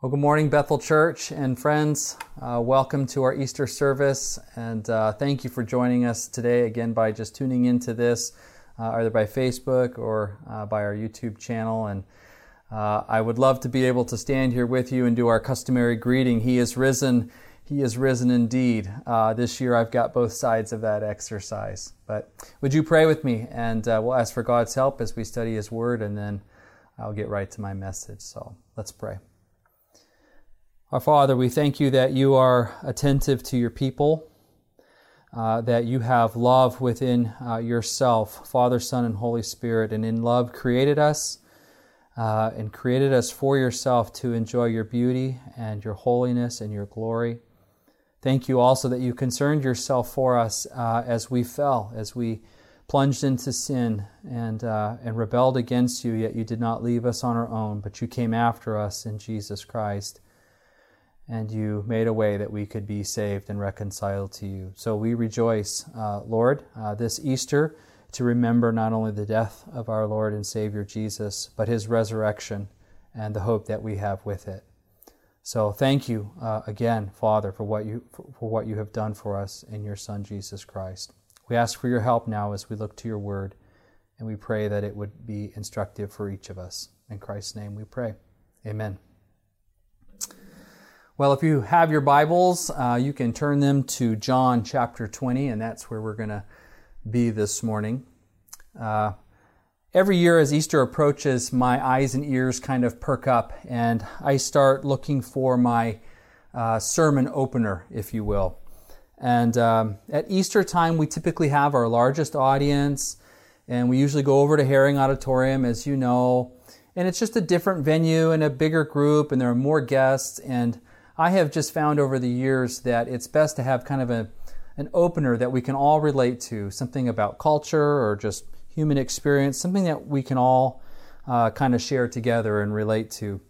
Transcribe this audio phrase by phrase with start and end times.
[0.00, 2.16] Well, good morning, Bethel Church and friends.
[2.40, 6.92] Uh, welcome to our Easter service, and uh, thank you for joining us today again
[6.92, 8.30] by just tuning into this,
[8.78, 11.86] uh, either by Facebook or uh, by our YouTube channel.
[11.88, 12.04] And
[12.70, 15.40] uh, I would love to be able to stand here with you and do our
[15.40, 16.42] customary greeting.
[16.42, 17.32] He is risen.
[17.64, 18.88] He is risen indeed.
[19.04, 21.94] Uh, this year I've got both sides of that exercise.
[22.06, 22.30] But
[22.60, 23.48] would you pray with me?
[23.50, 26.40] And we'll ask for God's help as we study His Word, and then
[27.00, 28.20] I'll get right to my message.
[28.20, 29.18] So let's pray.
[30.90, 34.26] Our Father, we thank you that you are attentive to your people,
[35.36, 40.22] uh, that you have love within uh, yourself, Father, Son, and Holy Spirit, and in
[40.22, 41.40] love created us
[42.16, 46.86] uh, and created us for yourself to enjoy your beauty and your holiness and your
[46.86, 47.40] glory.
[48.22, 52.40] Thank you also that you concerned yourself for us uh, as we fell, as we
[52.86, 57.22] plunged into sin and, uh, and rebelled against you, yet you did not leave us
[57.22, 60.22] on our own, but you came after us in Jesus Christ
[61.28, 64.72] and you made a way that we could be saved and reconciled to you.
[64.74, 67.76] So we rejoice, uh, Lord, uh, this Easter
[68.12, 72.68] to remember not only the death of our Lord and Savior Jesus, but his resurrection
[73.14, 74.64] and the hope that we have with it.
[75.42, 79.14] So thank you uh, again, Father, for what you for, for what you have done
[79.14, 81.14] for us in your Son Jesus Christ.
[81.48, 83.54] We ask for your help now as we look to your word,
[84.18, 86.90] and we pray that it would be instructive for each of us.
[87.08, 88.14] In Christ's name we pray.
[88.66, 88.98] Amen.
[91.18, 95.48] Well, if you have your Bibles, uh, you can turn them to John chapter 20,
[95.48, 96.44] and that's where we're going to
[97.10, 98.06] be this morning.
[98.80, 99.14] Uh,
[99.92, 104.36] every year as Easter approaches, my eyes and ears kind of perk up, and I
[104.36, 105.98] start looking for my
[106.54, 108.60] uh, sermon opener, if you will.
[109.20, 113.16] And um, at Easter time, we typically have our largest audience,
[113.66, 116.52] and we usually go over to Hering Auditorium, as you know.
[116.94, 120.38] And it's just a different venue and a bigger group, and there are more guests.
[120.38, 120.80] And
[121.20, 124.30] I have just found over the years that it's best to have kind of a,
[124.76, 129.58] an opener that we can all relate to, something about culture or just human experience,
[129.58, 130.80] something that we can all
[131.26, 133.40] uh, kind of share together and relate to.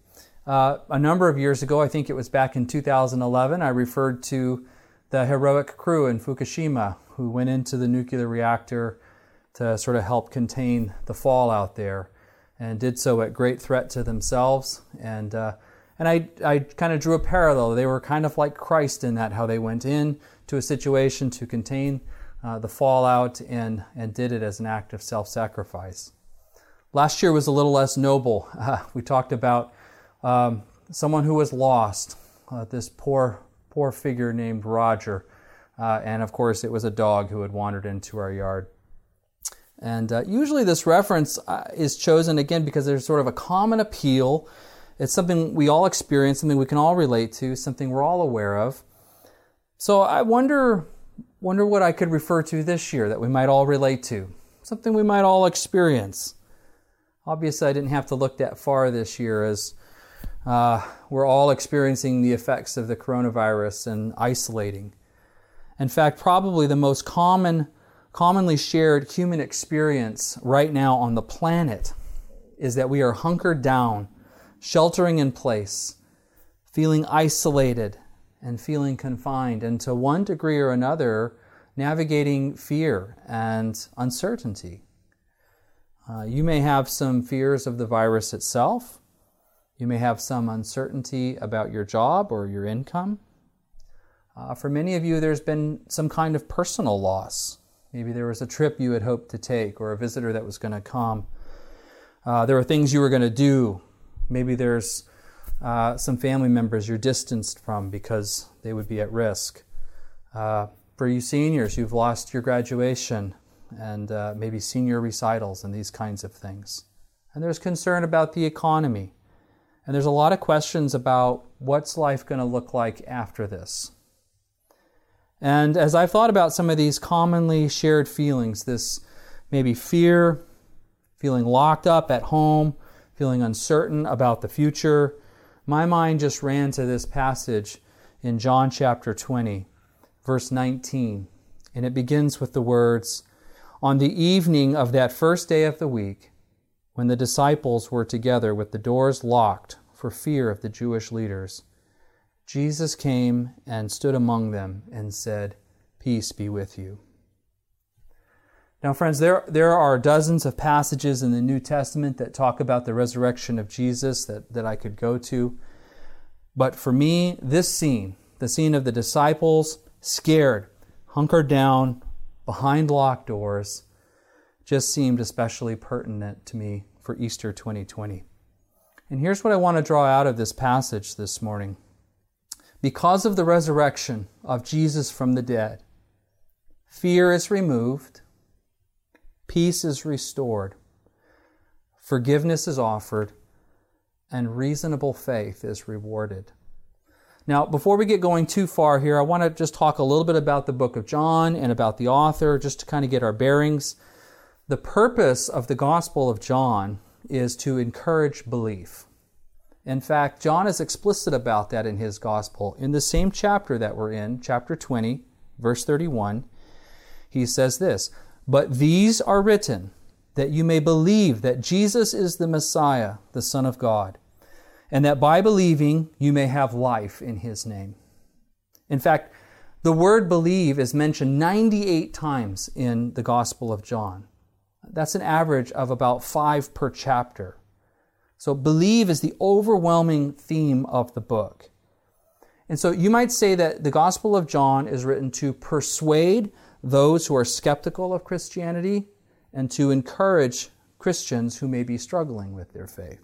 [0.46, 4.22] Uh, a number of years ago, I think it was back in 2011, I referred
[4.24, 4.66] to
[5.10, 8.98] the heroic crew in Fukushima who went into the nuclear reactor
[9.54, 12.10] to sort of help contain the fallout there
[12.58, 15.52] and did so at great threat to themselves and uh,
[15.98, 17.74] and I, I kind of drew a parallel.
[17.74, 21.30] They were kind of like Christ in that, how they went in to a situation
[21.30, 22.00] to contain
[22.42, 26.12] uh, the fallout and, and did it as an act of self sacrifice.
[26.92, 28.48] Last year was a little less noble.
[28.58, 29.72] Uh, we talked about
[30.22, 32.16] um, someone who was lost,
[32.50, 35.26] uh, this poor, poor figure named Roger.
[35.78, 38.66] Uh, and of course, it was a dog who had wandered into our yard.
[39.80, 43.78] And uh, usually, this reference uh, is chosen again because there's sort of a common
[43.78, 44.48] appeal
[44.98, 48.58] it's something we all experience, something we can all relate to, something we're all aware
[48.58, 48.82] of.
[49.76, 50.88] So I wonder,
[51.40, 54.32] wonder what I could refer to this year that we might all relate to,
[54.62, 56.34] something we might all experience.
[57.26, 59.74] Obviously, I didn't have to look that far this year as
[60.44, 64.94] uh, we're all experiencing the effects of the coronavirus and isolating.
[65.78, 67.68] In fact, probably the most common,
[68.12, 71.92] commonly shared human experience right now on the planet
[72.56, 74.08] is that we are hunkered down
[74.60, 75.96] sheltering in place,
[76.72, 77.98] feeling isolated
[78.40, 81.36] and feeling confined, and to one degree or another,
[81.76, 84.82] navigating fear and uncertainty.
[86.08, 88.98] Uh, you may have some fears of the virus itself.
[89.76, 93.20] You may have some uncertainty about your job or your income.
[94.36, 97.58] Uh, for many of you, there's been some kind of personal loss.
[97.92, 100.58] Maybe there was a trip you had hoped to take or a visitor that was
[100.58, 101.26] going to come.
[102.24, 103.80] Uh, there were things you were going to do
[104.28, 105.04] Maybe there's
[105.62, 109.62] uh, some family members you're distanced from because they would be at risk.
[110.34, 113.34] Uh, for you seniors, you've lost your graduation
[113.78, 116.84] and uh, maybe senior recitals and these kinds of things.
[117.34, 119.14] And there's concern about the economy.
[119.86, 123.92] And there's a lot of questions about what's life going to look like after this.
[125.40, 129.00] And as I've thought about some of these commonly shared feelings, this
[129.50, 130.44] maybe fear,
[131.16, 132.74] feeling locked up at home,
[133.18, 135.16] feeling uncertain about the future,
[135.66, 137.78] my mind just ran to this passage
[138.22, 139.66] in John chapter 20,
[140.24, 141.26] verse 19.
[141.74, 143.24] And it begins with the words
[143.82, 146.30] On the evening of that first day of the week,
[146.94, 151.64] when the disciples were together with the doors locked for fear of the Jewish leaders,
[152.46, 155.56] Jesus came and stood among them and said,
[155.98, 157.00] Peace be with you.
[158.82, 162.84] Now, friends, there, there are dozens of passages in the New Testament that talk about
[162.84, 165.58] the resurrection of Jesus that, that I could go to.
[166.54, 170.68] But for me, this scene, the scene of the disciples scared,
[171.06, 172.02] hunkered down
[172.46, 173.82] behind locked doors,
[174.64, 178.22] just seemed especially pertinent to me for Easter 2020.
[179.10, 181.76] And here's what I want to draw out of this passage this morning.
[182.80, 185.82] Because of the resurrection of Jesus from the dead,
[186.86, 188.20] fear is removed,
[189.48, 190.74] peace is restored,
[192.00, 193.32] forgiveness is offered,
[194.30, 196.52] and reasonable faith is rewarded.
[197.46, 200.24] Now, before we get going too far here, I want to just talk a little
[200.24, 203.22] bit about the book of John and about the author, just to kind of get
[203.22, 203.96] our bearings.
[204.68, 209.06] The purpose of the Gospel of John is to encourage belief.
[209.86, 212.76] In fact, John is explicit about that in his Gospel.
[212.78, 215.22] In the same chapter that we're in, chapter 20,
[215.58, 216.44] verse 31,
[217.30, 218.10] he says this
[218.48, 219.92] But these are written
[220.34, 224.18] that you may believe that Jesus is the Messiah, the Son of God
[224.90, 227.94] and that by believing you may have life in his name.
[228.88, 229.34] In fact,
[229.82, 234.26] the word believe is mentioned 98 times in the Gospel of John.
[234.82, 237.58] That's an average of about five per chapter.
[238.38, 241.70] So, believe is the overwhelming theme of the book.
[242.68, 246.50] And so, you might say that the Gospel of John is written to persuade
[246.82, 249.08] those who are skeptical of Christianity
[249.52, 253.20] and to encourage Christians who may be struggling with their faith.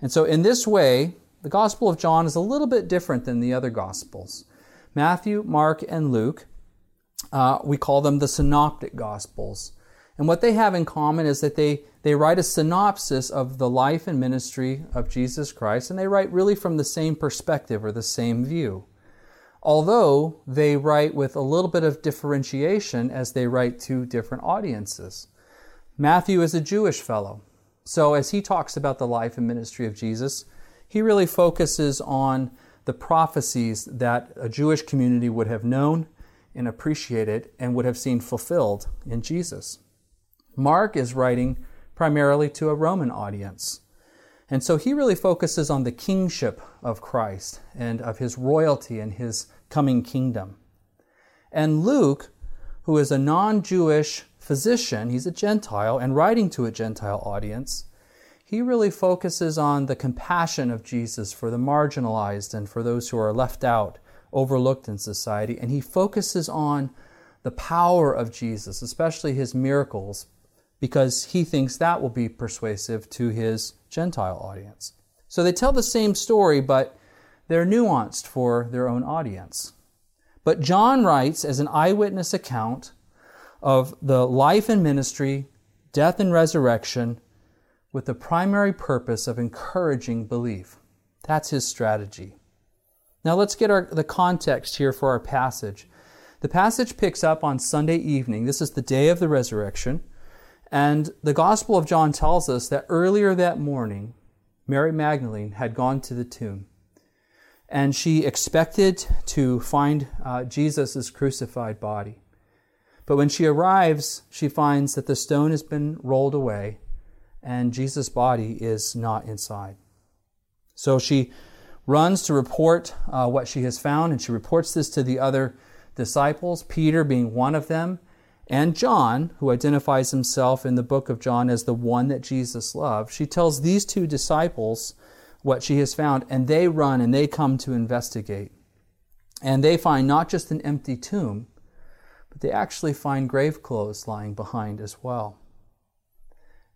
[0.00, 3.40] And so, in this way, the Gospel of John is a little bit different than
[3.40, 4.44] the other Gospels.
[4.94, 6.46] Matthew, Mark, and Luke,
[7.32, 9.72] uh, we call them the Synoptic Gospels.
[10.18, 13.70] And what they have in common is that they, they write a synopsis of the
[13.70, 17.92] life and ministry of Jesus Christ, and they write really from the same perspective or
[17.92, 18.84] the same view.
[19.62, 25.28] Although they write with a little bit of differentiation as they write to different audiences.
[25.96, 27.42] Matthew is a Jewish fellow.
[27.84, 30.44] So, as he talks about the life and ministry of Jesus,
[30.88, 32.50] he really focuses on
[32.84, 36.06] the prophecies that a Jewish community would have known
[36.54, 39.78] and appreciated and would have seen fulfilled in Jesus.
[40.56, 41.64] Mark is writing
[41.94, 43.80] primarily to a Roman audience.
[44.52, 49.14] And so he really focuses on the kingship of Christ and of his royalty and
[49.14, 50.58] his coming kingdom.
[51.50, 52.30] And Luke,
[52.82, 57.86] who is a non Jewish physician, he's a Gentile, and writing to a Gentile audience,
[58.44, 63.16] he really focuses on the compassion of Jesus for the marginalized and for those who
[63.16, 63.98] are left out,
[64.34, 65.58] overlooked in society.
[65.58, 66.90] And he focuses on
[67.42, 70.26] the power of Jesus, especially his miracles,
[70.82, 74.94] because he thinks that will be persuasive to his Gentile audience.
[75.28, 76.98] So they tell the same story, but
[77.46, 79.74] they're nuanced for their own audience.
[80.42, 82.90] But John writes as an eyewitness account
[83.62, 85.46] of the life and ministry,
[85.92, 87.20] death and resurrection,
[87.92, 90.78] with the primary purpose of encouraging belief.
[91.22, 92.34] That's his strategy.
[93.24, 95.88] Now let's get our, the context here for our passage.
[96.40, 98.46] The passage picks up on Sunday evening.
[98.46, 100.02] This is the day of the resurrection.
[100.72, 104.14] And the Gospel of John tells us that earlier that morning,
[104.66, 106.64] Mary Magdalene had gone to the tomb.
[107.68, 112.22] And she expected to find uh, Jesus' crucified body.
[113.04, 116.78] But when she arrives, she finds that the stone has been rolled away
[117.42, 119.76] and Jesus' body is not inside.
[120.74, 121.32] So she
[121.86, 125.58] runs to report uh, what she has found, and she reports this to the other
[125.96, 127.98] disciples, Peter being one of them,
[128.48, 132.74] and John, who identifies himself in the book of John as the one that Jesus
[132.74, 133.12] loved.
[133.12, 134.94] She tells these two disciples
[135.42, 138.52] what she has found, and they run and they come to investigate.
[139.42, 141.48] And they find not just an empty tomb,
[142.30, 145.38] but they actually find grave clothes lying behind as well.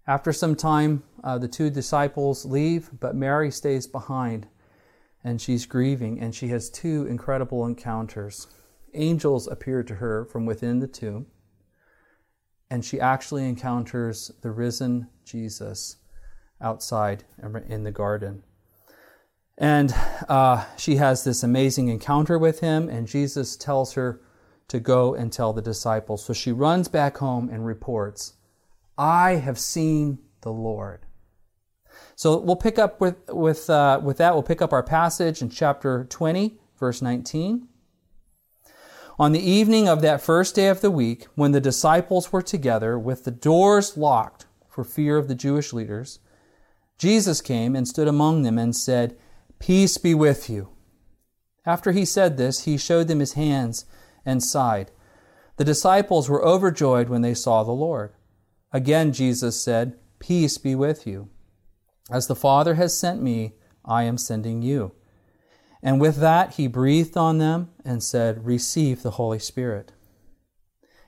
[0.07, 4.47] After some time, uh, the two disciples leave, but Mary stays behind
[5.25, 8.47] and she's grieving, and she has two incredible encounters.
[8.95, 11.27] Angels appear to her from within the tomb,
[12.71, 15.97] and she actually encounters the risen Jesus
[16.61, 17.25] outside
[17.69, 18.43] in the garden.
[19.59, 19.95] And
[20.29, 24.21] uh, she has this amazing encounter with him, and Jesus tells her
[24.69, 26.25] to go and tell the disciples.
[26.25, 28.35] So she runs back home and reports
[28.99, 31.01] I have seen the Lord.
[32.15, 34.33] So we'll pick up with, with, uh, with that.
[34.33, 37.69] We'll pick up our passage in chapter 20, verse 19.
[39.19, 42.99] On the evening of that first day of the week, when the disciples were together
[42.99, 46.19] with the doors locked for fear of the Jewish leaders,
[46.99, 49.17] Jesus came and stood among them and said,
[49.59, 50.69] Peace be with you.
[51.65, 53.87] After he said this, he showed them his hands
[54.27, 54.91] and side.
[55.57, 58.13] The disciples were overjoyed when they saw the Lord.
[58.71, 61.31] Again, Jesus said, Peace be with you.
[62.11, 64.93] As the Father has sent me, I am sending you.
[65.87, 69.93] And with that, he breathed on them and said, Receive the Holy Spirit.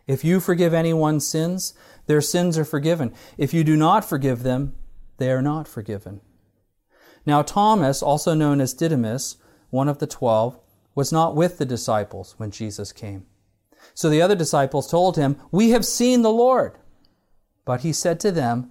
[0.07, 1.75] If you forgive anyone's sins,
[2.07, 3.13] their sins are forgiven.
[3.37, 4.77] If you do not forgive them,
[5.17, 6.21] they are not forgiven.
[7.27, 9.39] Now, Thomas, also known as Didymus,
[9.71, 10.61] one of the twelve,
[10.95, 13.27] was not with the disciples when Jesus came.
[13.95, 16.79] So the other disciples told him, We have seen the Lord.
[17.65, 18.71] But he said to them,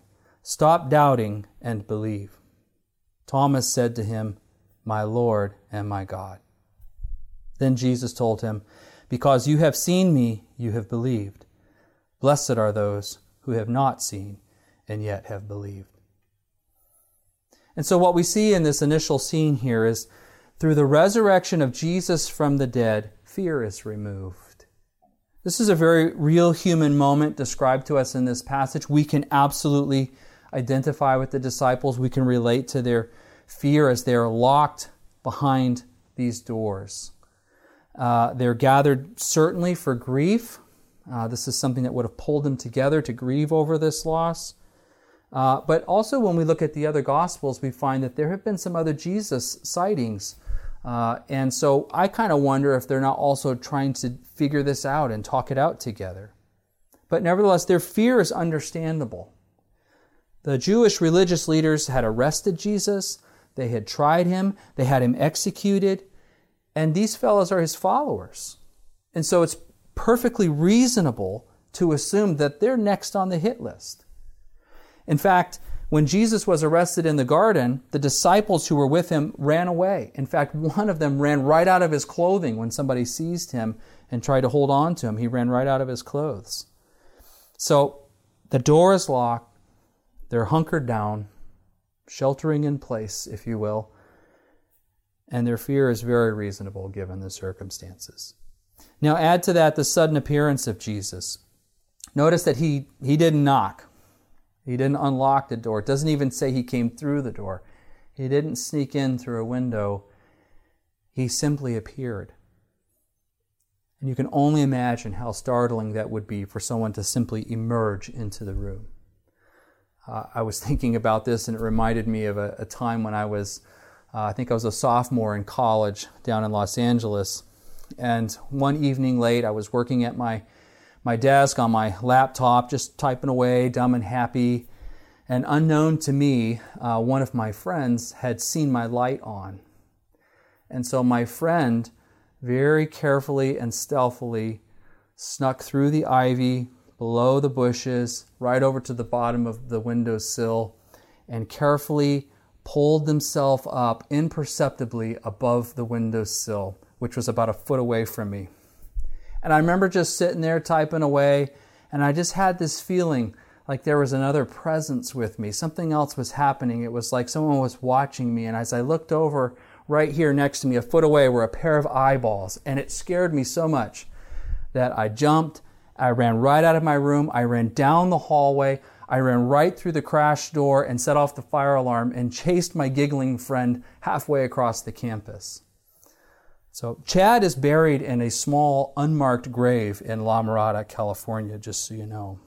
[0.43, 2.31] Stop doubting and believe.
[3.27, 4.37] Thomas said to him,
[4.83, 6.39] My Lord and my God.
[7.59, 8.63] Then Jesus told him,
[9.07, 11.45] Because you have seen me, you have believed.
[12.19, 14.39] Blessed are those who have not seen
[14.87, 15.99] and yet have believed.
[17.75, 20.07] And so, what we see in this initial scene here is
[20.59, 24.65] through the resurrection of Jesus from the dead, fear is removed.
[25.43, 28.89] This is a very real human moment described to us in this passage.
[28.89, 30.11] We can absolutely
[30.53, 31.99] identify with the disciples.
[31.99, 33.09] We can relate to their
[33.45, 34.89] fear as they're locked
[35.23, 35.83] behind
[36.15, 37.11] these doors.
[37.97, 40.59] Uh, they're gathered certainly for grief.
[41.11, 44.55] Uh, this is something that would have pulled them together to grieve over this loss.
[45.33, 48.43] Uh, but also, when we look at the other Gospels, we find that there have
[48.43, 50.35] been some other Jesus sightings.
[50.83, 54.85] Uh, and so I kind of wonder if they're not also trying to figure this
[54.85, 56.33] out and talk it out together.
[57.07, 59.33] But nevertheless, their fear is understandable.
[60.43, 63.19] The Jewish religious leaders had arrested Jesus,
[63.55, 66.03] they had tried him, they had him executed,
[66.75, 68.57] and these fellows are his followers.
[69.13, 69.57] And so it's
[69.93, 74.05] perfectly reasonable to assume that they're next on the hit list.
[75.05, 79.33] In fact, when Jesus was arrested in the garden, the disciples who were with him
[79.37, 80.11] ran away.
[80.15, 83.75] In fact, one of them ran right out of his clothing when somebody seized him
[84.09, 85.17] and tried to hold on to him.
[85.17, 86.67] He ran right out of his clothes.
[87.57, 88.03] So
[88.51, 89.50] the door is locked.
[90.31, 91.27] They're hunkered down,
[92.07, 93.91] sheltering in place, if you will,
[95.27, 98.35] and their fear is very reasonable given the circumstances.
[99.01, 101.39] Now, add to that the sudden appearance of Jesus.
[102.15, 103.89] Notice that he, he didn't knock,
[104.65, 105.79] he didn't unlock the door.
[105.79, 107.61] It doesn't even say he came through the door,
[108.13, 110.05] he didn't sneak in through a window.
[111.11, 112.31] He simply appeared.
[113.99, 118.07] And you can only imagine how startling that would be for someone to simply emerge
[118.07, 118.87] into the room
[120.07, 123.13] uh, I was thinking about this and it reminded me of a, a time when
[123.13, 123.61] I was,
[124.13, 127.43] uh, I think I was a sophomore in college down in Los Angeles.
[127.97, 130.43] And one evening late, I was working at my,
[131.03, 134.67] my desk on my laptop, just typing away, dumb and happy.
[135.27, 139.61] And unknown to me, uh, one of my friends had seen my light on.
[140.69, 141.89] And so my friend
[142.41, 144.61] very carefully and stealthily
[145.15, 146.69] snuck through the ivy,
[147.01, 150.75] below the bushes, right over to the bottom of the windowsill,
[151.27, 152.29] and carefully
[152.63, 158.47] pulled themselves up imperceptibly above the windowsill, which was about a foot away from me.
[159.41, 161.49] And I remember just sitting there typing away,
[161.91, 163.33] and I just had this feeling
[163.67, 165.51] like there was another presence with me.
[165.51, 166.83] Something else was happening.
[166.83, 169.55] It was like someone was watching me, and as I looked over,
[169.87, 172.91] right here next to me, a foot away, were a pair of eyeballs, and it
[172.91, 174.05] scared me so much
[174.73, 175.61] that I jumped
[176.01, 177.29] I ran right out of my room.
[177.31, 178.81] I ran down the hallway.
[179.07, 182.75] I ran right through the crash door and set off the fire alarm and chased
[182.75, 185.61] my giggling friend halfway across the campus.
[186.71, 191.93] So, Chad is buried in a small, unmarked grave in La Mirada, California, just so
[191.93, 192.39] you know.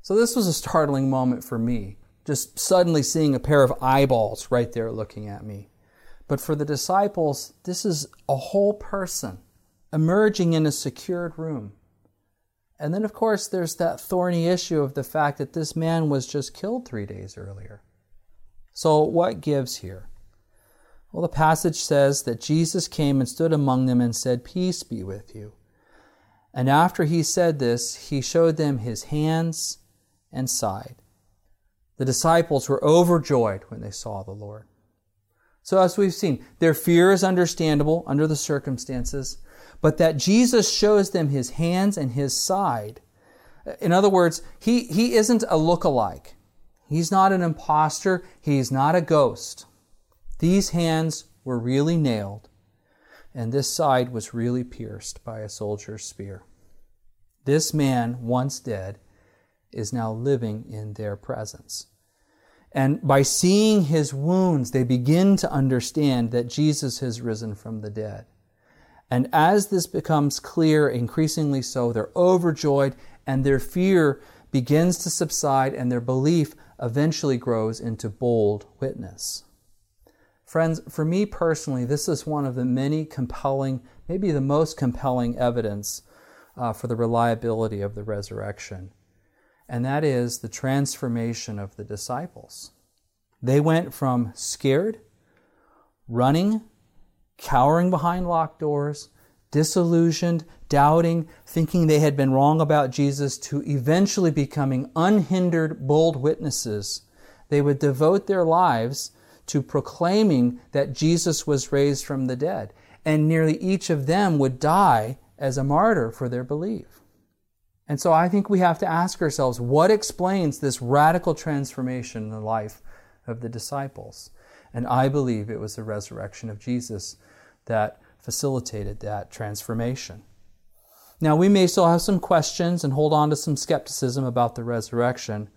[0.00, 4.50] So, this was a startling moment for me, just suddenly seeing a pair of eyeballs
[4.50, 5.68] right there looking at me.
[6.26, 9.40] But for the disciples, this is a whole person
[9.92, 11.72] emerging in a secured room.
[12.80, 16.26] And then, of course, there's that thorny issue of the fact that this man was
[16.26, 17.82] just killed three days earlier.
[18.72, 20.08] So, what gives here?
[21.12, 25.04] Well, the passage says that Jesus came and stood among them and said, Peace be
[25.04, 25.52] with you.
[26.54, 29.78] And after he said this, he showed them his hands
[30.32, 30.96] and side.
[31.98, 34.66] The disciples were overjoyed when they saw the Lord.
[35.62, 39.36] So, as we've seen, their fear is understandable under the circumstances
[39.80, 43.00] but that Jesus shows them his hands and his side.
[43.80, 46.34] In other words, he, he isn't a look-alike.
[46.88, 48.24] He's not an impostor.
[48.40, 49.66] He's not a ghost.
[50.38, 52.50] These hands were really nailed
[53.34, 56.42] and this side was really pierced by a soldier's spear.
[57.44, 58.98] This man, once dead,
[59.72, 61.86] is now living in their presence.
[62.72, 67.90] And by seeing his wounds, they begin to understand that Jesus has risen from the
[67.90, 68.26] dead.
[69.10, 72.94] And as this becomes clear, increasingly so, they're overjoyed
[73.26, 79.44] and their fear begins to subside and their belief eventually grows into bold witness.
[80.44, 85.38] Friends, for me personally, this is one of the many compelling, maybe the most compelling
[85.38, 86.02] evidence
[86.56, 88.92] uh, for the reliability of the resurrection.
[89.68, 92.72] And that is the transformation of the disciples.
[93.40, 94.98] They went from scared,
[96.08, 96.62] running,
[97.40, 99.08] cowering behind locked doors,
[99.50, 107.02] disillusioned, doubting, thinking they had been wrong about Jesus, to eventually becoming unhindered, bold witnesses.
[107.48, 109.10] They would devote their lives
[109.46, 112.72] to proclaiming that Jesus was raised from the dead.
[113.04, 117.00] And nearly each of them would die as a martyr for their belief.
[117.88, 122.30] And so I think we have to ask ourselves what explains this radical transformation in
[122.30, 122.82] the life
[123.26, 124.30] of the disciples?
[124.72, 127.16] And I believe it was the resurrection of Jesus
[127.66, 130.22] that facilitated that transformation.
[131.20, 134.64] Now, we may still have some questions and hold on to some skepticism about the
[134.64, 135.50] resurrection,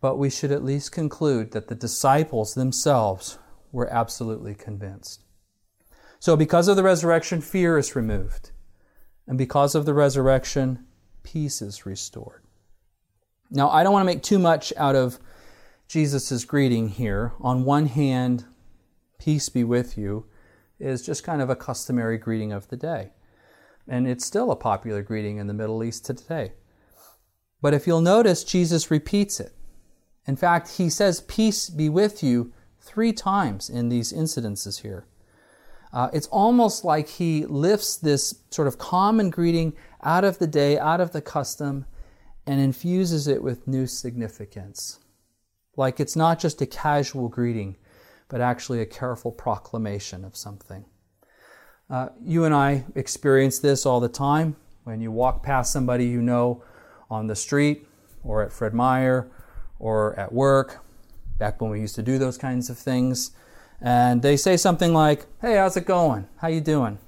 [0.00, 3.38] but we should at least conclude that the disciples themselves
[3.72, 5.24] were absolutely convinced.
[6.20, 8.52] So, because of the resurrection, fear is removed.
[9.26, 10.86] And because of the resurrection,
[11.22, 12.42] peace is restored.
[13.50, 15.18] Now, I don't want to make too much out of
[15.88, 17.32] Jesus' greeting here.
[17.40, 18.44] On one hand,
[19.18, 20.26] peace be with you
[20.78, 23.10] is just kind of a customary greeting of the day.
[23.86, 26.52] And it's still a popular greeting in the Middle East today.
[27.60, 29.52] But if you'll notice, Jesus repeats it.
[30.26, 35.06] In fact, he says, Peace be with you three times in these incidences here.
[35.92, 40.78] Uh, it's almost like he lifts this sort of common greeting out of the day,
[40.78, 41.86] out of the custom,
[42.46, 45.00] and infuses it with new significance.
[45.76, 47.76] Like it's not just a casual greeting,
[48.28, 50.84] but actually a careful proclamation of something.
[51.90, 56.20] Uh, you and I experience this all the time when you walk past somebody you
[56.20, 56.62] know
[57.10, 57.86] on the street
[58.22, 59.30] or at Fred Meyer
[59.78, 60.84] or at work,
[61.38, 63.30] back when we used to do those kinds of things,
[63.80, 66.26] and they say something like, "Hey, how's it going?
[66.38, 66.98] How you doing?"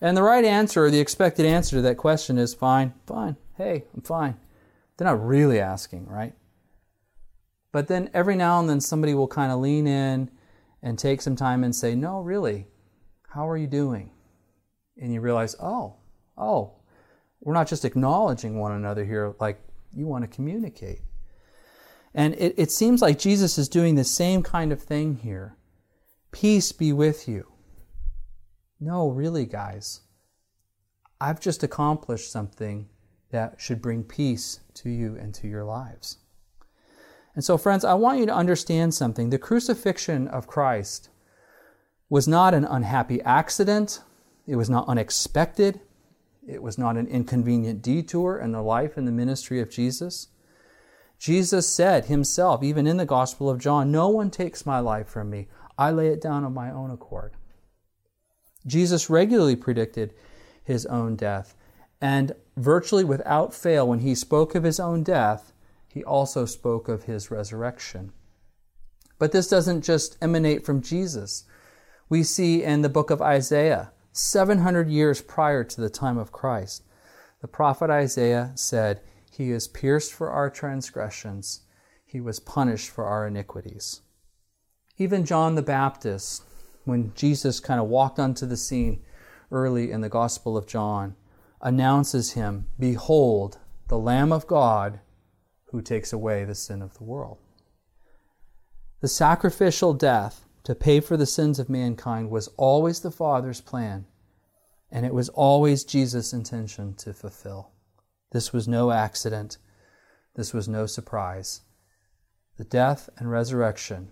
[0.00, 3.36] And the right answer or the expected answer to that question is fine, fine.
[3.56, 4.36] Hey, I'm fine.
[4.96, 6.34] They're not really asking, right?
[7.74, 10.30] But then every now and then somebody will kind of lean in
[10.80, 12.68] and take some time and say, No, really,
[13.30, 14.12] how are you doing?
[14.96, 15.96] And you realize, Oh,
[16.38, 16.74] oh,
[17.40, 19.58] we're not just acknowledging one another here, like
[19.92, 21.00] you want to communicate.
[22.14, 25.56] And it, it seems like Jesus is doing the same kind of thing here.
[26.30, 27.54] Peace be with you.
[28.78, 30.02] No, really, guys.
[31.20, 32.88] I've just accomplished something
[33.32, 36.18] that should bring peace to you and to your lives.
[37.34, 39.30] And so, friends, I want you to understand something.
[39.30, 41.08] The crucifixion of Christ
[42.08, 44.02] was not an unhappy accident,
[44.46, 45.80] it was not unexpected,
[46.46, 50.28] it was not an inconvenient detour in the life and the ministry of Jesus.
[51.18, 55.30] Jesus said himself, even in the Gospel of John, No one takes my life from
[55.30, 55.48] me.
[55.78, 57.32] I lay it down of my own accord.
[58.66, 60.12] Jesus regularly predicted
[60.62, 61.56] his own death.
[62.00, 65.53] And virtually without fail, when he spoke of his own death,
[65.94, 68.12] he also spoke of his resurrection.
[69.20, 71.44] But this doesn't just emanate from Jesus.
[72.08, 76.82] We see in the book of Isaiah, 700 years prior to the time of Christ,
[77.40, 81.60] the prophet Isaiah said, He is pierced for our transgressions,
[82.04, 84.00] He was punished for our iniquities.
[84.98, 86.42] Even John the Baptist,
[86.84, 89.00] when Jesus kind of walked onto the scene
[89.52, 91.14] early in the Gospel of John,
[91.60, 94.98] announces him, Behold, the Lamb of God
[95.74, 97.36] who takes away the sin of the world.
[99.00, 104.06] The sacrificial death to pay for the sins of mankind was always the Father's plan,
[104.88, 107.72] and it was always Jesus' intention to fulfill.
[108.30, 109.58] This was no accident,
[110.36, 111.62] this was no surprise.
[112.56, 114.10] The death and resurrection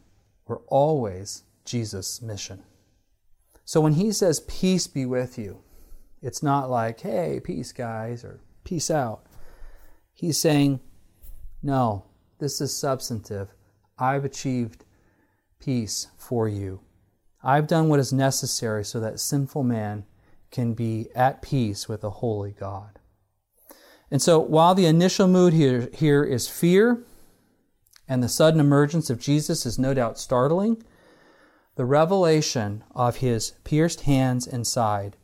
[0.49, 2.65] were always Jesus' mission.
[3.65, 5.63] So when he says, Peace be with you,
[6.21, 9.27] it's not like, Hey, peace, guys, or peace out.
[10.13, 10.81] He's saying,
[11.63, 12.05] no,
[12.39, 13.49] this is substantive.
[13.99, 14.85] I've achieved
[15.61, 16.81] peace for you.
[17.43, 20.05] I've done what is necessary so that sinful man
[20.51, 22.99] can be at peace with a holy God.
[24.11, 27.03] And so, while the initial mood here, here is fear,
[28.07, 30.83] and the sudden emergence of Jesus is no doubt startling,
[31.77, 35.17] the revelation of his pierced hands and side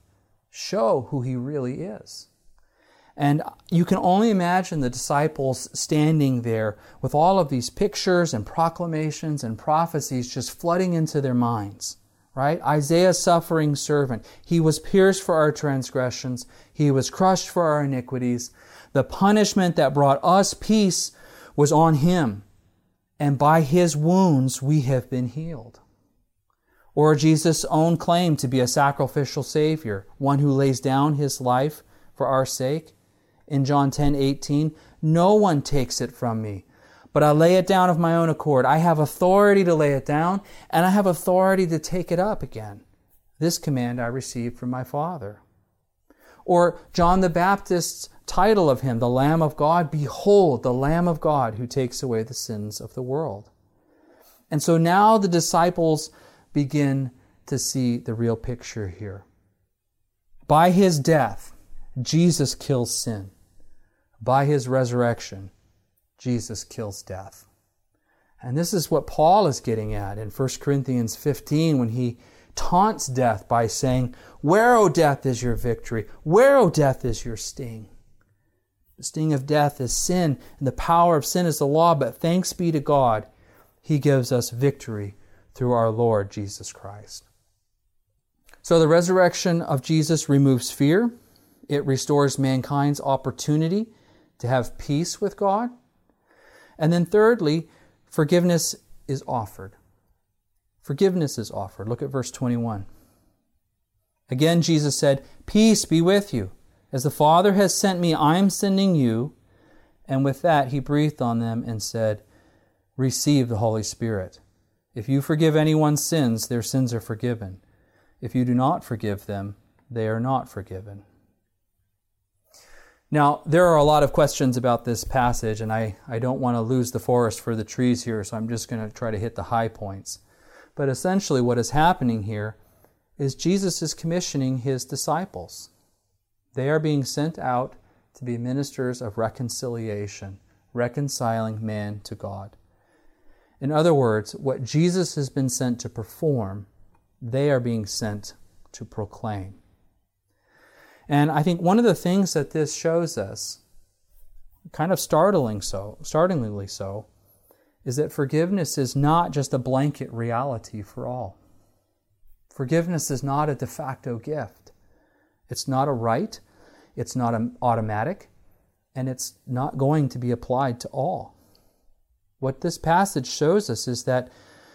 [0.50, 2.27] show who he really is.
[3.20, 8.46] And you can only imagine the disciples standing there with all of these pictures and
[8.46, 11.96] proclamations and prophecies just flooding into their minds,
[12.36, 12.62] right?
[12.62, 14.24] Isaiah's suffering servant.
[14.46, 16.46] He was pierced for our transgressions.
[16.72, 18.52] He was crushed for our iniquities.
[18.92, 21.10] The punishment that brought us peace
[21.56, 22.44] was on him.
[23.18, 25.80] And by his wounds we have been healed.
[26.94, 31.82] Or Jesus' own claim to be a sacrificial Savior, one who lays down his life
[32.14, 32.92] for our sake
[33.48, 36.64] in John 10 18, No one takes it from me,
[37.12, 38.64] but I lay it down of my own accord.
[38.64, 42.42] I have authority to lay it down, and I have authority to take it up
[42.42, 42.82] again.
[43.38, 45.40] This command I received from my Father.
[46.44, 51.20] Or John the Baptist's title of him, the Lamb of God, Behold, the Lamb of
[51.20, 53.50] God who takes away the sins of the world.
[54.50, 56.10] And so now the disciples
[56.52, 57.10] begin
[57.46, 59.24] to see the real picture here.
[60.46, 61.52] By his death,
[62.00, 63.30] Jesus kills sin.
[64.20, 65.50] By his resurrection,
[66.18, 67.46] Jesus kills death.
[68.42, 72.18] And this is what Paul is getting at in 1 Corinthians 15 when he
[72.54, 76.06] taunts death by saying, Where, O death, is your victory?
[76.22, 77.88] Where, O death, is your sting?
[78.96, 82.16] The sting of death is sin, and the power of sin is the law, but
[82.16, 83.26] thanks be to God,
[83.80, 85.16] he gives us victory
[85.54, 87.24] through our Lord Jesus Christ.
[88.62, 91.12] So the resurrection of Jesus removes fear,
[91.68, 93.86] it restores mankind's opportunity
[94.38, 95.70] to have peace with God.
[96.78, 97.68] And then, thirdly,
[98.10, 99.74] forgiveness is offered.
[100.82, 101.88] Forgiveness is offered.
[101.88, 102.86] Look at verse 21.
[104.30, 106.50] Again, Jesus said, Peace be with you.
[106.92, 109.34] As the Father has sent me, I am sending you.
[110.06, 112.22] And with that, he breathed on them and said,
[112.96, 114.40] Receive the Holy Spirit.
[114.94, 117.60] If you forgive anyone's sins, their sins are forgiven.
[118.20, 119.56] If you do not forgive them,
[119.90, 121.04] they are not forgiven.
[123.10, 126.56] Now, there are a lot of questions about this passage, and I, I don't want
[126.56, 129.18] to lose the forest for the trees here, so I'm just going to try to
[129.18, 130.18] hit the high points.
[130.74, 132.56] But essentially, what is happening here
[133.18, 135.70] is Jesus is commissioning his disciples.
[136.52, 137.76] They are being sent out
[138.14, 140.38] to be ministers of reconciliation,
[140.74, 142.56] reconciling man to God.
[143.58, 146.66] In other words, what Jesus has been sent to perform,
[147.22, 148.34] they are being sent
[148.72, 149.54] to proclaim.
[151.08, 153.60] And I think one of the things that this shows us,
[154.72, 157.06] kind of startling so, startlingly so,
[157.84, 161.38] is that forgiveness is not just a blanket reality for all.
[162.54, 164.72] Forgiveness is not a de facto gift.
[165.48, 166.38] It's not a right,
[166.96, 168.28] it's not automatic,
[168.94, 171.36] and it's not going to be applied to all.
[172.40, 174.30] What this passage shows us is that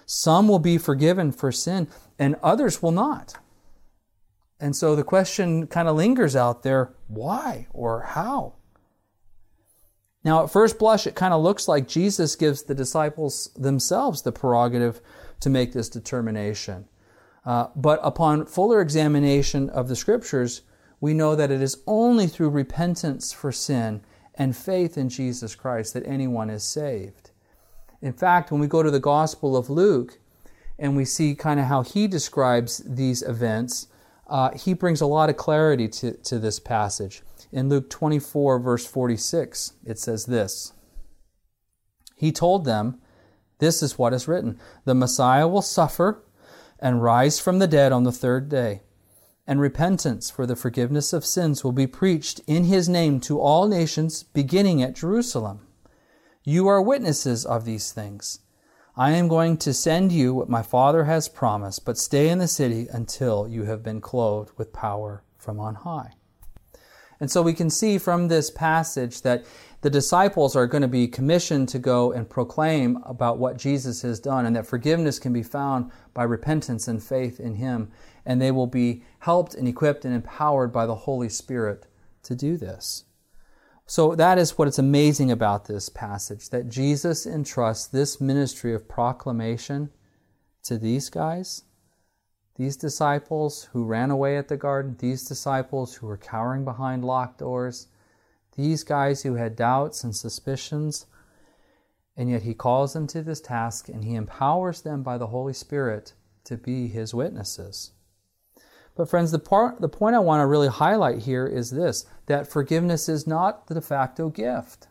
[0.05, 3.35] some will be forgiven for sin and others will not.
[4.63, 8.53] And so the question kind of lingers out there why or how?
[10.23, 14.31] Now, at first blush, it kind of looks like Jesus gives the disciples themselves the
[14.31, 15.01] prerogative
[15.41, 16.85] to make this determination.
[17.45, 20.61] Uh, but upon fuller examination of the scriptures,
[21.01, 23.99] we know that it is only through repentance for sin
[24.35, 27.31] and faith in Jesus Christ that anyone is saved.
[28.01, 30.19] In fact, when we go to the Gospel of Luke
[30.79, 33.87] and we see kind of how he describes these events,
[34.27, 37.21] uh, he brings a lot of clarity to, to this passage.
[37.51, 40.73] In Luke 24, verse 46, it says this
[42.15, 42.99] He told them,
[43.59, 46.23] This is what is written The Messiah will suffer
[46.79, 48.81] and rise from the dead on the third day,
[49.45, 53.67] and repentance for the forgiveness of sins will be preached in his name to all
[53.67, 55.67] nations, beginning at Jerusalem.
[56.43, 58.39] You are witnesses of these things.
[58.95, 62.47] I am going to send you what my Father has promised, but stay in the
[62.47, 66.11] city until you have been clothed with power from on high.
[67.19, 69.45] And so we can see from this passage that
[69.81, 74.19] the disciples are going to be commissioned to go and proclaim about what Jesus has
[74.19, 77.91] done, and that forgiveness can be found by repentance and faith in Him.
[78.27, 81.87] And they will be helped and equipped and empowered by the Holy Spirit
[82.21, 83.05] to do this.
[83.85, 88.87] So that is what is amazing about this passage that Jesus entrusts this ministry of
[88.87, 89.91] proclamation
[90.63, 91.63] to these guys,
[92.55, 97.39] these disciples who ran away at the garden, these disciples who were cowering behind locked
[97.39, 97.87] doors,
[98.55, 101.05] these guys who had doubts and suspicions.
[102.15, 105.53] And yet he calls them to this task and he empowers them by the Holy
[105.53, 106.13] Spirit
[106.45, 107.91] to be his witnesses.
[108.95, 112.47] But, friends, the, part, the point I want to really highlight here is this that
[112.47, 114.87] forgiveness is not the de facto gift.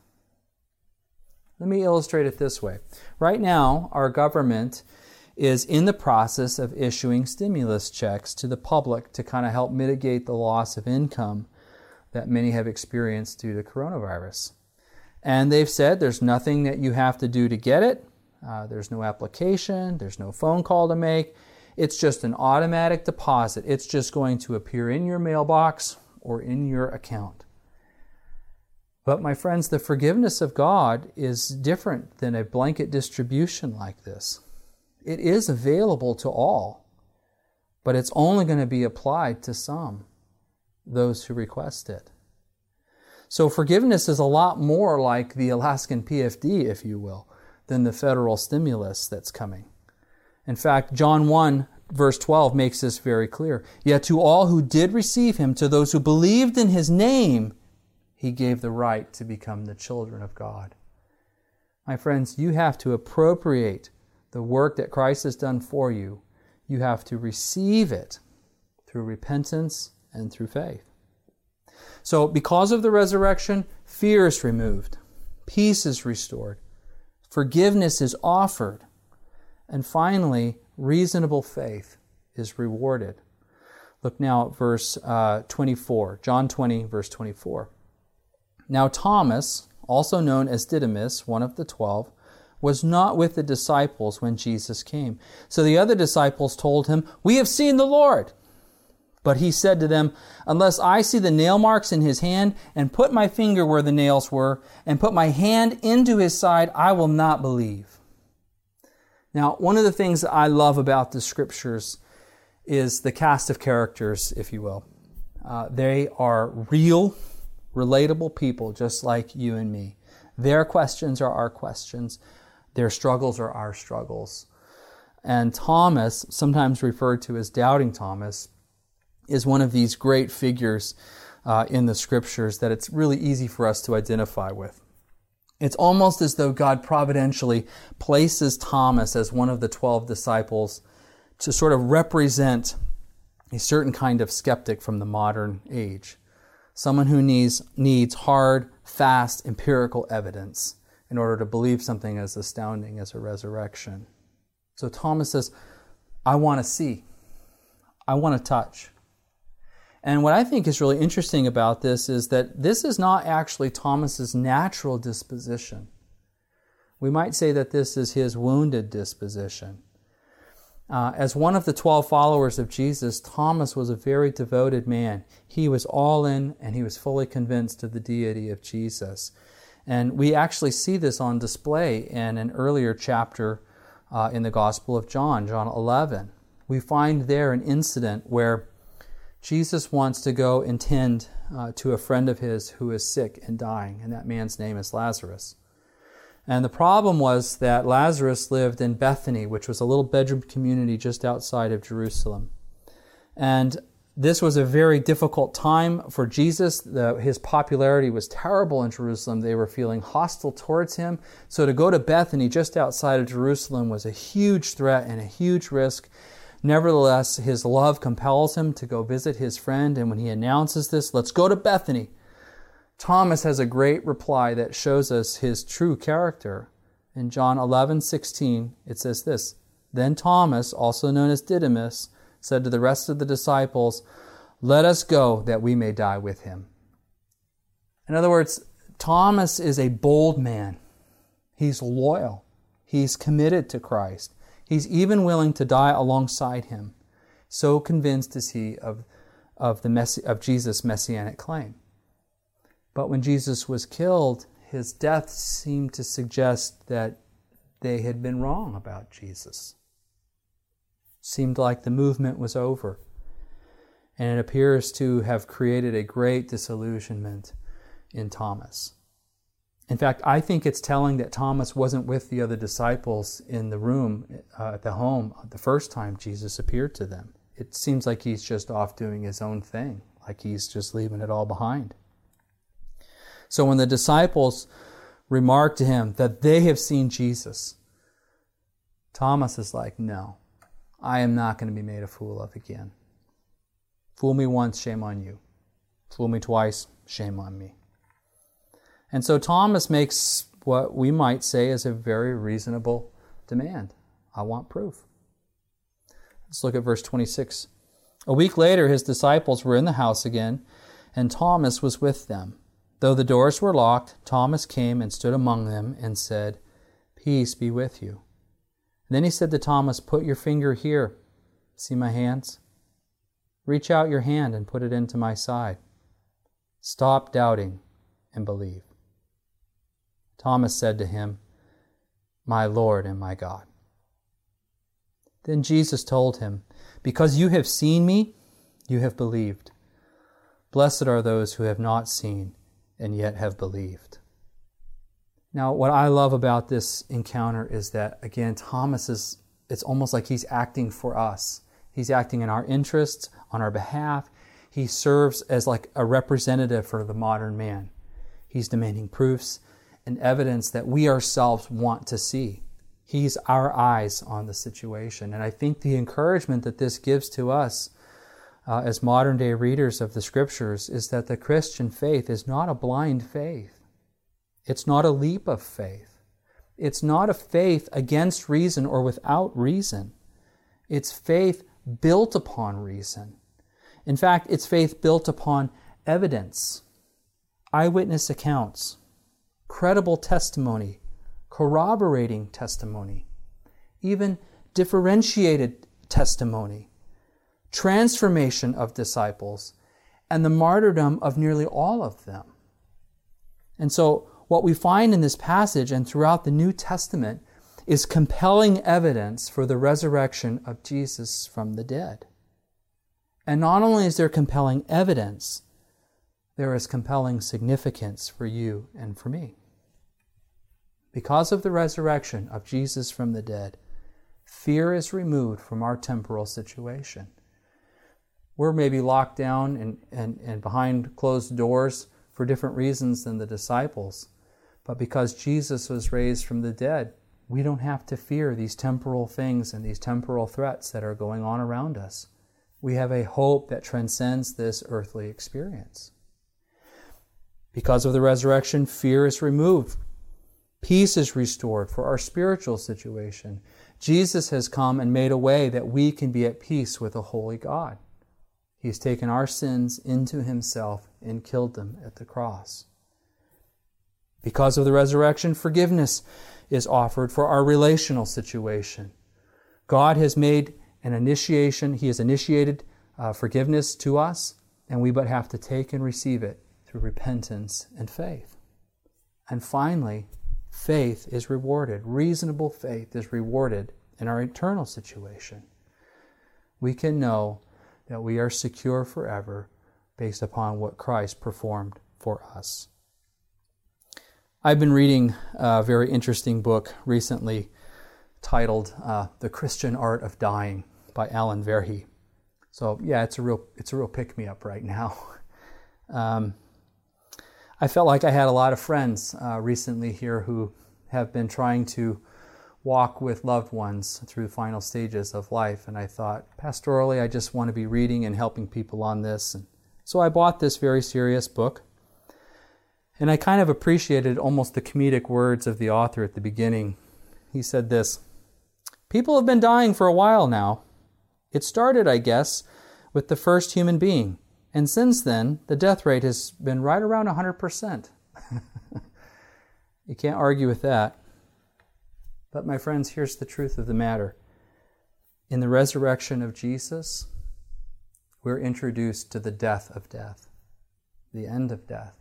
[1.58, 2.78] Let me illustrate it this way.
[3.20, 4.82] Right now, our government
[5.36, 9.70] is in the process of issuing stimulus checks to the public to kind of help
[9.70, 11.46] mitigate the loss of income
[12.10, 14.52] that many have experienced due to coronavirus.
[15.22, 18.04] And they've said there's nothing that you have to do to get it.
[18.46, 21.34] Uh, there's no application, there's no phone call to make.
[21.76, 23.64] It's just an automatic deposit.
[23.66, 27.44] It's just going to appear in your mailbox or in your account.
[29.04, 34.40] But, my friends, the forgiveness of God is different than a blanket distribution like this.
[35.04, 36.86] It is available to all,
[37.82, 40.04] but it's only going to be applied to some,
[40.86, 42.12] those who request it.
[43.28, 47.28] So, forgiveness is a lot more like the Alaskan PFD, if you will,
[47.66, 49.71] than the federal stimulus that's coming.
[50.46, 53.64] In fact, John 1, verse 12, makes this very clear.
[53.84, 57.54] Yet to all who did receive him, to those who believed in his name,
[58.14, 60.74] he gave the right to become the children of God.
[61.86, 63.90] My friends, you have to appropriate
[64.30, 66.22] the work that Christ has done for you.
[66.66, 68.18] You have to receive it
[68.86, 70.84] through repentance and through faith.
[72.02, 74.98] So, because of the resurrection, fear is removed,
[75.46, 76.58] peace is restored,
[77.30, 78.84] forgiveness is offered,
[79.72, 81.96] and finally, reasonable faith
[82.36, 83.16] is rewarded.
[84.02, 87.70] Look now at verse uh, 24, John 20, verse 24.
[88.68, 92.10] Now, Thomas, also known as Didymus, one of the twelve,
[92.60, 95.18] was not with the disciples when Jesus came.
[95.48, 98.32] So the other disciples told him, We have seen the Lord.
[99.24, 100.12] But he said to them,
[100.46, 103.92] Unless I see the nail marks in his hand, and put my finger where the
[103.92, 107.98] nails were, and put my hand into his side, I will not believe.
[109.34, 111.98] Now, one of the things that I love about the scriptures
[112.64, 114.84] is the cast of characters, if you will.
[115.44, 117.16] Uh, they are real,
[117.74, 119.96] relatable people, just like you and me.
[120.36, 122.18] Their questions are our questions,
[122.74, 124.46] their struggles are our struggles.
[125.24, 128.48] And Thomas, sometimes referred to as Doubting Thomas,
[129.28, 130.94] is one of these great figures
[131.44, 134.80] uh, in the scriptures that it's really easy for us to identify with.
[135.62, 137.68] It's almost as though God providentially
[138.00, 140.82] places Thomas as one of the 12 disciples
[141.38, 142.74] to sort of represent
[143.52, 146.16] a certain kind of skeptic from the modern age.
[146.74, 152.98] Someone who needs, needs hard, fast, empirical evidence in order to believe something as astounding
[152.98, 154.08] as a resurrection.
[154.74, 155.52] So Thomas says,
[156.26, 157.04] I want to see.
[158.08, 158.88] I want to touch.
[160.04, 163.70] And what I think is really interesting about this is that this is not actually
[163.70, 165.88] Thomas's natural disposition.
[166.98, 169.82] We might say that this is his wounded disposition.
[170.90, 175.24] Uh, as one of the 12 followers of Jesus, Thomas was a very devoted man.
[175.46, 179.32] He was all in and he was fully convinced of the deity of Jesus.
[179.86, 183.62] And we actually see this on display in an earlier chapter
[184.10, 186.30] uh, in the Gospel of John, John 11.
[186.68, 188.68] We find there an incident where
[189.42, 193.40] Jesus wants to go and tend uh, to a friend of his who is sick
[193.46, 195.56] and dying, and that man's name is Lazarus.
[196.46, 200.96] And the problem was that Lazarus lived in Bethany, which was a little bedroom community
[200.96, 202.50] just outside of Jerusalem.
[203.36, 203.78] And
[204.16, 206.80] this was a very difficult time for Jesus.
[206.80, 209.40] The, his popularity was terrible in Jerusalem.
[209.40, 211.18] They were feeling hostile towards him.
[211.48, 215.24] So to go to Bethany, just outside of Jerusalem, was a huge threat and a
[215.24, 216.08] huge risk.
[216.62, 221.12] Nevertheless, his love compels him to go visit his friend, and when he announces this,
[221.12, 222.10] let's go to Bethany,
[222.98, 226.68] Thomas has a great reply that shows us his true character.
[227.16, 229.56] In John 11, 16, it says this
[229.92, 234.04] Then Thomas, also known as Didymus, said to the rest of the disciples,
[234.60, 236.68] Let us go that we may die with him.
[238.08, 238.64] In other words,
[238.98, 240.78] Thomas is a bold man.
[241.56, 242.44] He's loyal.
[242.84, 244.32] He's committed to Christ.
[244.68, 246.94] He's even willing to die alongside him.
[247.48, 249.04] So convinced is he of,
[249.56, 251.74] of, the messi- of Jesus' messianic claim.
[252.94, 257.20] But when Jesus was killed, his death seemed to suggest that
[257.80, 259.74] they had been wrong about Jesus.
[261.20, 263.00] Seemed like the movement was over.
[264.18, 267.52] And it appears to have created a great disillusionment
[268.12, 268.94] in Thomas.
[269.92, 273.76] In fact, I think it's telling that Thomas wasn't with the other disciples in the
[273.76, 274.26] room
[274.58, 277.34] uh, at the home the first time Jesus appeared to them.
[277.56, 281.28] It seems like he's just off doing his own thing, like he's just leaving it
[281.28, 281.92] all behind.
[283.50, 284.66] So when the disciples
[285.28, 287.74] remark to him that they have seen Jesus,
[289.12, 290.38] Thomas is like, No,
[291.02, 292.92] I am not going to be made a fool of again.
[294.16, 295.38] Fool me once, shame on you.
[296.08, 297.74] Fool me twice, shame on me.
[299.12, 303.12] And so Thomas makes what we might say is a very reasonable
[303.46, 303.94] demand.
[304.34, 305.06] I want proof.
[306.46, 307.68] Let's look at verse 26.
[308.26, 310.64] A week later, his disciples were in the house again,
[311.14, 312.58] and Thomas was with them.
[313.00, 316.58] Though the doors were locked, Thomas came and stood among them and said,
[317.16, 318.22] Peace be with you.
[319.10, 321.16] Then he said to Thomas, Put your finger here.
[321.76, 322.60] See my hands?
[323.66, 325.78] Reach out your hand and put it into my side.
[326.80, 327.80] Stop doubting
[328.32, 328.82] and believe.
[330.42, 331.38] Thomas said to him,
[332.44, 333.64] My Lord and my God.
[335.44, 336.64] Then Jesus told him,
[337.04, 338.34] Because you have seen me,
[338.88, 339.70] you have believed.
[340.72, 342.54] Blessed are those who have not seen
[342.98, 344.18] and yet have believed.
[345.54, 350.26] Now, what I love about this encounter is that, again, Thomas is, it's almost like
[350.26, 351.60] he's acting for us.
[351.92, 354.28] He's acting in our interests, on our behalf.
[354.70, 357.90] He serves as like a representative for the modern man.
[358.48, 359.60] He's demanding proofs
[360.06, 362.62] and evidence that we ourselves want to see.
[363.04, 365.34] He's our eyes on the situation.
[365.34, 367.90] And I think the encouragement that this gives to us
[368.66, 372.68] uh, as modern day readers of the scriptures is that the Christian faith is not
[372.68, 373.80] a blind faith.
[374.64, 376.12] It's not a leap of faith.
[376.78, 380.12] It's not a faith against reason or without reason.
[380.88, 381.64] It's faith
[382.00, 383.36] built upon reason.
[384.06, 385.70] In fact, it's faith built upon
[386.06, 386.82] evidence,
[387.72, 388.96] eyewitness accounts,
[389.72, 391.00] credible testimony,
[391.48, 393.26] corroborating testimony,
[394.02, 394.36] even
[394.74, 396.90] differentiated testimony,
[397.72, 399.72] transformation of disciples,
[400.30, 402.52] and the martyrdom of nearly all of them.
[403.78, 407.42] And so, what we find in this passage and throughout the New Testament
[407.86, 412.26] is compelling evidence for the resurrection of Jesus from the dead.
[413.46, 415.62] And not only is there compelling evidence,
[416.58, 419.56] there is compelling significance for you and for me.
[421.12, 423.76] Because of the resurrection of Jesus from the dead,
[424.44, 427.28] fear is removed from our temporal situation.
[428.56, 433.46] We're maybe locked down and, and, and behind closed doors for different reasons than the
[433.46, 434.28] disciples.
[434.84, 437.12] But because Jesus was raised from the dead,
[437.46, 441.44] we don't have to fear these temporal things and these temporal threats that are going
[441.44, 442.28] on around us.
[442.80, 446.12] We have a hope that transcends this earthly experience.
[447.72, 449.96] Because of the resurrection, fear is removed
[450.82, 453.60] Peace is restored for our spiritual situation.
[454.00, 457.22] Jesus has come and made a way that we can be at peace with a
[457.22, 457.98] holy God.
[458.78, 462.86] He has taken our sins into himself and killed them at the cross.
[464.42, 466.24] Because of the resurrection, forgiveness
[466.68, 469.12] is offered for our relational situation.
[469.86, 472.82] God has made an initiation, He has initiated
[473.16, 474.54] uh, forgiveness to us,
[474.88, 478.56] and we but have to take and receive it through repentance and faith.
[479.48, 480.26] And finally,
[480.72, 482.00] faith is rewarded.
[482.04, 485.62] Reasonable faith is rewarded in our eternal situation.
[486.80, 487.60] We can know
[488.08, 489.68] that we are secure forever
[490.16, 492.88] based upon what Christ performed for us.
[494.64, 497.68] I've been reading a very interesting book recently
[498.40, 502.06] titled uh, "The Christian Art of Dying" by Allen Verhey.
[502.70, 505.16] So yeah, it's a real it's a real pick me up right now.
[506.08, 506.54] Um,
[507.82, 510.72] I felt like I had a lot of friends uh, recently here who
[511.08, 512.20] have been trying to
[512.84, 515.88] walk with loved ones through the final stages of life.
[515.88, 519.56] And I thought, pastorally, I just want to be reading and helping people on this.
[519.56, 519.66] And
[520.04, 521.82] so I bought this very serious book.
[523.18, 526.96] And I kind of appreciated almost the comedic words of the author at the beginning.
[527.52, 528.20] He said this
[529.08, 530.82] People have been dying for a while now.
[531.50, 532.62] It started, I guess,
[533.12, 534.38] with the first human being.
[534.74, 538.08] And since then, the death rate has been right around 100%.
[540.06, 541.18] you can't argue with that.
[542.52, 544.36] But, my friends, here's the truth of the matter.
[545.48, 547.26] In the resurrection of Jesus,
[548.42, 550.48] we're introduced to the death of death,
[551.32, 552.18] the end of death,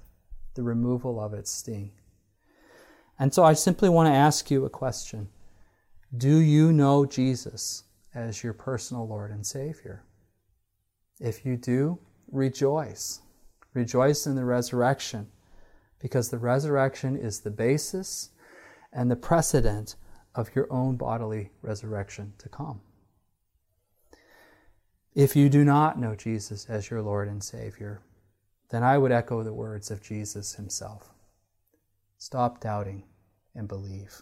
[0.55, 1.91] the removal of its sting.
[3.17, 5.29] And so I simply want to ask you a question
[6.15, 10.03] Do you know Jesus as your personal Lord and Savior?
[11.19, 11.99] If you do,
[12.31, 13.21] rejoice.
[13.73, 15.27] Rejoice in the resurrection,
[15.99, 18.29] because the resurrection is the basis
[18.91, 19.95] and the precedent
[20.35, 22.81] of your own bodily resurrection to come.
[25.13, 28.01] If you do not know Jesus as your Lord and Savior,
[28.69, 31.09] then I would echo the words of Jesus himself
[32.17, 33.03] Stop doubting
[33.55, 34.21] and believe.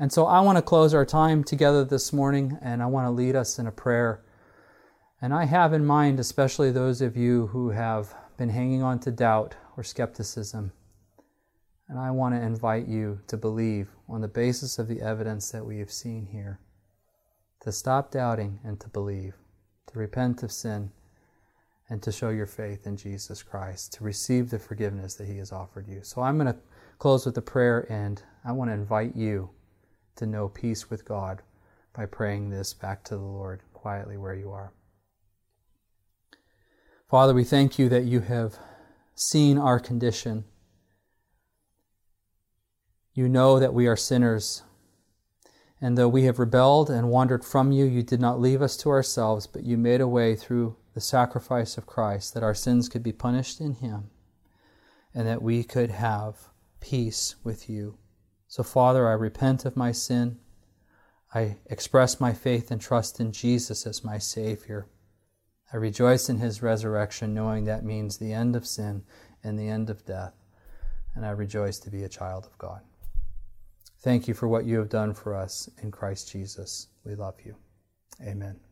[0.00, 3.10] And so I want to close our time together this morning, and I want to
[3.10, 4.24] lead us in a prayer
[5.22, 9.10] and I have in mind, especially those of you who have been hanging on to
[9.10, 10.72] doubt or skepticism.
[11.88, 15.66] And I want to invite you to believe on the basis of the evidence that
[15.66, 16.58] we have seen here
[17.60, 19.34] to stop doubting and to believe,
[19.88, 20.90] to repent of sin,
[21.90, 25.52] and to show your faith in Jesus Christ, to receive the forgiveness that He has
[25.52, 26.00] offered you.
[26.02, 26.58] So I'm going to
[26.98, 29.50] close with a prayer, and I want to invite you
[30.16, 31.42] to know peace with God
[31.92, 34.72] by praying this back to the Lord quietly where you are.
[37.10, 38.56] Father, we thank you that you have
[39.16, 40.44] seen our condition.
[43.14, 44.62] You know that we are sinners.
[45.80, 48.90] And though we have rebelled and wandered from you, you did not leave us to
[48.90, 53.02] ourselves, but you made a way through the sacrifice of Christ that our sins could
[53.02, 54.10] be punished in Him
[55.12, 56.36] and that we could have
[56.78, 57.98] peace with you.
[58.46, 60.38] So, Father, I repent of my sin.
[61.34, 64.86] I express my faith and trust in Jesus as my Savior.
[65.72, 69.04] I rejoice in his resurrection, knowing that means the end of sin
[69.44, 70.34] and the end of death.
[71.14, 72.80] And I rejoice to be a child of God.
[74.00, 76.88] Thank you for what you have done for us in Christ Jesus.
[77.04, 77.54] We love you.
[78.22, 78.69] Amen.